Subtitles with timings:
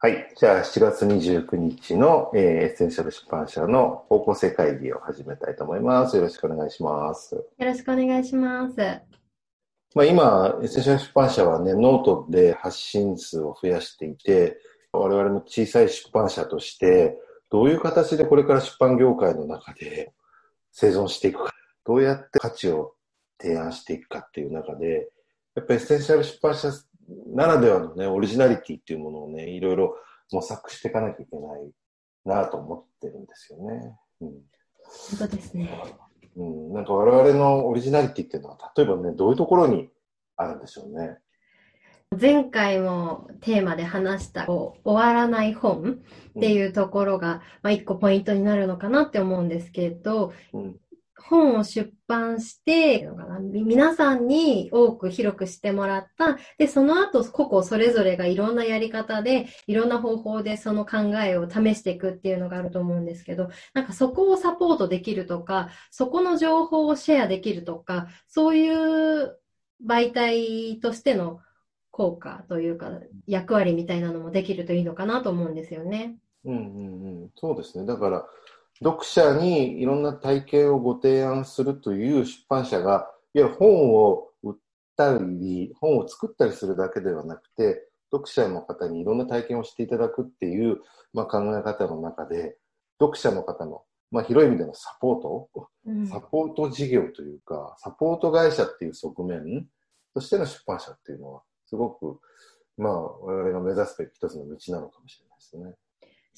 [0.00, 0.32] はい。
[0.36, 6.14] じゃあ、7月29日の、えー、エッセンシャル出版社の方向性会議を始めたいと思います。
[6.14, 7.34] よろしくお願いします。
[7.34, 8.76] よろしくお願いします。
[9.96, 14.60] まあ、今、エッセンシャル出版社はね、ノートで発信数を増やしていて、
[14.92, 17.18] 我々も小さい出版社として、
[17.50, 20.14] どういう形でこれから出版業界の中で
[20.70, 21.52] 生存していくか、
[21.84, 22.94] どうやって価値を
[23.40, 25.10] 提案していくかっていう中で、
[25.56, 26.70] やっぱりエッセンシャル出版社
[27.34, 29.96] ならではのね、オリジナリティっていうものをね、いろいろ
[30.30, 31.70] 模索していかなきゃいけない
[32.24, 33.96] なと思ってるんですよね。
[34.20, 34.28] うん。
[35.18, 35.70] 本当ですね。
[36.36, 36.72] うん。
[36.72, 39.88] なんか我々のオリジナリティっていうのは、例えばね、どういうところに
[40.36, 41.18] あるんでしょうね。
[42.18, 46.00] 前回もテーマで話した終わらない本
[46.38, 50.76] っていうところが、まあ、一個ポイントになるのかなって思うんですけど、うん、
[51.22, 53.08] 本を出版して、
[53.52, 56.38] 皆さんに多く広くしてもらった。
[56.58, 69.38] で、その後、個々それぞれがいろんなやり方で、いろんな方法でその考えを試していくっていうのがあると思うんですけど、なんかそこをサポートできるとか、そこの情報をシェアできるとか、そういう
[69.86, 71.40] 媒体としての
[71.90, 72.92] 効果というか、
[73.26, 76.16] 役割みたいなのもできるといいのかなと思うんですよね。
[76.44, 77.84] うんうんうん、そうですね。
[77.84, 78.24] だから、
[78.82, 84.54] 読者にいろんな体験をご提案するという出版社が、いや本を売っ
[84.96, 90.78] たり、本を作ったりするだけではなくて、読者の方にいろんな体験をしていただくっていう、
[91.12, 92.56] まあ、考え方の中で、
[93.00, 95.48] 読者の方の、まあ、広い意味でのサポート、
[95.86, 99.66] うん、サポート事業というか、サポート会社っていう側面
[100.14, 102.20] としての出版社っていうのは、すごく、
[102.76, 105.74] まあ、我々が目指すべき一つの道なのかもしれないですね。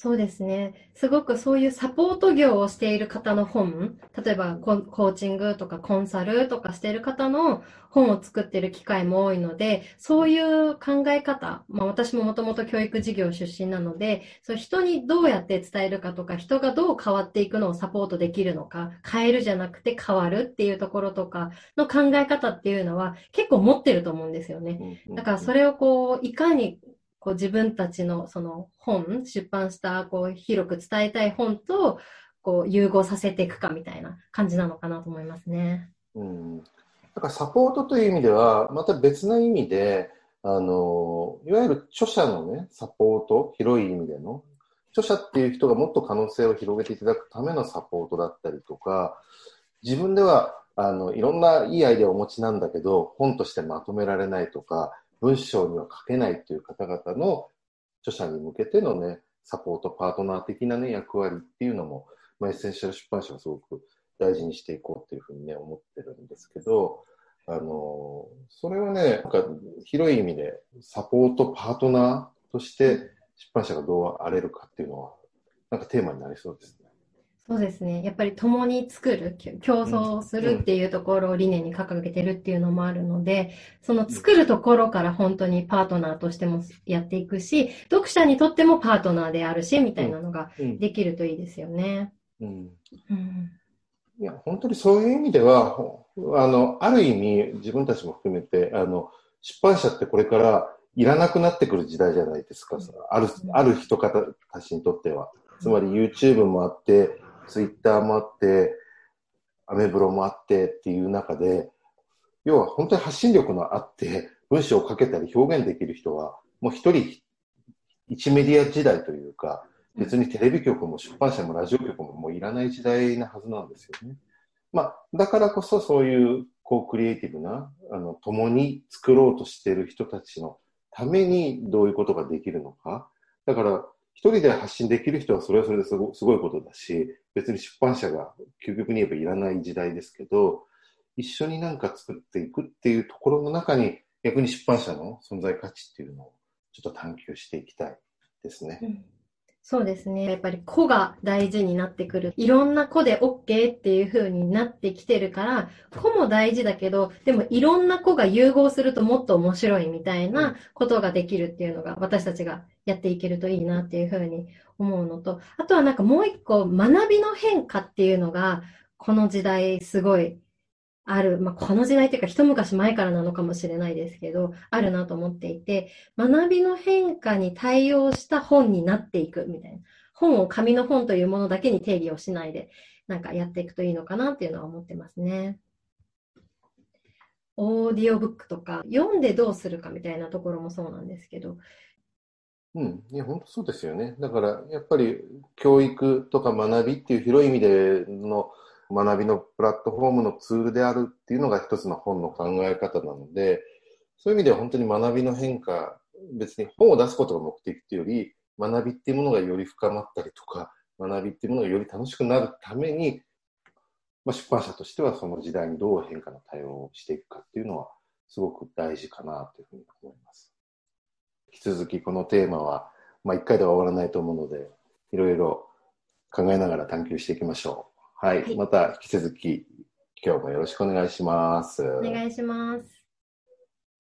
[0.03, 0.91] そうですね。
[0.95, 25.03] すごくそういうサポート業をしている方の本、例えばコーチングとかコンサルとかしている方の本を作っている機会も多いので、そういう考え方、まあ私ももともと教育事業出身なので、そう人にどうやって伝えるかとか、人がどう変わっていくのをサポートできるのか、変えるじゃなくて変わるっていうところとかの考え方っていうのは結構持ってると思うんですよね。
[25.15, 26.79] だからそれをこう、いかに
[27.21, 32.01] こう自分たちのその本、出版したこう広く伝えたい本と
[32.43, 35.91] こう融合させていくかみたいな感じなのかなと思いますね。
[36.15, 36.59] うん。
[37.15, 40.11] だからサポートという意味では、また別な意味で、
[40.43, 44.43] あの、いわゆる著者のね、サポート、広い意味での、
[44.93, 49.21] 著者っていう人がもっと可能性を広げていただくためのサポートだったりとか、
[49.83, 57.49] 自分では、あの、いろんないいアイデアをお持ちなんだけど、本としてまとめられないとか、文章には書けないという方々の
[58.07, 62.07] 著者に向けてのね、サポートパートナー的なね、役割っていうのも、
[62.39, 63.83] まあ、エッセンシャル出版社はすごく
[64.19, 67.05] 大事にしていこうっていうふうにね、思ってるんですけど、
[67.47, 69.45] あの、それはね、なんか
[69.85, 72.99] 広い意味でサポートパートナーとして
[73.37, 75.15] 出版社がどうあれるかっていうのは、
[75.71, 76.90] なんかテーマになりそうですね。
[77.49, 78.05] そうですね。
[78.05, 92.13] やっぱり共に作る、競争するっていうところを理念に掲げてるっていうのもあるので、その作るところから本当にパートナーとしてもやっていくし、読者にとってもパートナーであるし、みたいなのができるといいですよね。
[92.41, 92.49] うん。
[93.11, 93.51] うん、
[94.21, 95.77] いや、本当にそういう意味では、
[96.37, 102.79] あの、ある意味、自分たちも含めて、あの、出版社ってこれからいらなくなってくる時代じゃないですか。
[103.11, 104.23] ある、ある人方
[104.53, 105.31] たちにとっては。
[105.61, 108.75] つまり YouTube もあって、ツイッターもあって、
[109.67, 111.71] アメブロもあってっていう中で、
[112.45, 117.21] 要は本当に発信力のあって、文章を書けたり表現できる人は、もう一人、
[118.09, 119.65] 一メディア時代というか、
[119.97, 124.17] 別にテレビ局も出版社もラジオ局ももういらない時代なはずなんですよね。
[124.73, 130.59] まあ、だからこそそういう、こう、クリエイティブな、あの、共に作ろうとしている人たちの
[130.91, 133.09] ためにどういうことができるのか。
[133.47, 133.85] だから、
[134.15, 138.35] 一人で発信できる人はそれはそれですごすごいことだし、別に出版社が
[138.67, 140.65] 究極に言えばいらない時代ですけど、
[141.17, 146.33] 一緒になんか作っていくっていうところの中に、逆に出版社の存在価値っていうのを
[146.73, 147.99] ちょっと探求していきたい
[148.43, 148.81] ですね。
[148.83, 149.05] うん
[149.63, 150.25] そうですね。
[150.25, 152.35] やっぱり子が大事になってくる。
[152.37, 164.49] いろんな子で OK っていう風になってきてるから、子も大事だけど、でもいろんな子が融合するともっと面白いみたいなことができるっていうのが私たちがやっていけるといいなっていう風に
[164.79, 168.63] 思うのと、あとはなんかもう一個学びの変化っていうのが、
[168.97, 170.39] この時代すごい
[171.05, 179.79] ある、まあ、この時代というか一昔前からなのかもしれないですけど、あるなと思っていて、学びの変化に対応した本になっていくみたいな。
[180.15, 182.71] 本を紙の本というものだけに定義をしないで、
[183.09, 185.59] なんかやっていくといいのかなっていうのは思ってますね。
[187.57, 191.57] オーディオブックとか、読んでどうするかみたいなところもそうなんですけど、
[192.75, 193.03] うん。
[193.11, 194.15] いや、本当そうですよね。
[194.21, 195.19] だから、やっぱり、
[195.57, 198.53] 教育とか学びっていう広い意味での
[198.91, 203.63] 学びのプラットフォームのツールであるっていうのが一つの本の考え方なので、
[204.17, 205.99] そういう意味では本当に学びの変化、
[206.35, 213.23] 別に本を出すことが目的っていうより、学びっていうものがより深まったりとか、学びっていうものがより楽しくなるために、
[214.25, 217.89] まあ、出版社としてはその時代にどう変化の対応をしていくかっていうのは、
[218.29, 220.53] すごく大事かなというふうに思います。
[221.53, 222.91] 引き続きこのテーマは、
[223.25, 224.69] まあ、一回では終わらないと思うので、
[225.13, 225.69] いろいろ
[226.31, 227.90] 考えながら探求していきましょう。
[228.23, 228.43] はい。
[228.43, 229.67] はいまた引き続き、
[230.23, 231.83] 今日もよろしくお願いします。
[231.83, 233.00] お願いします。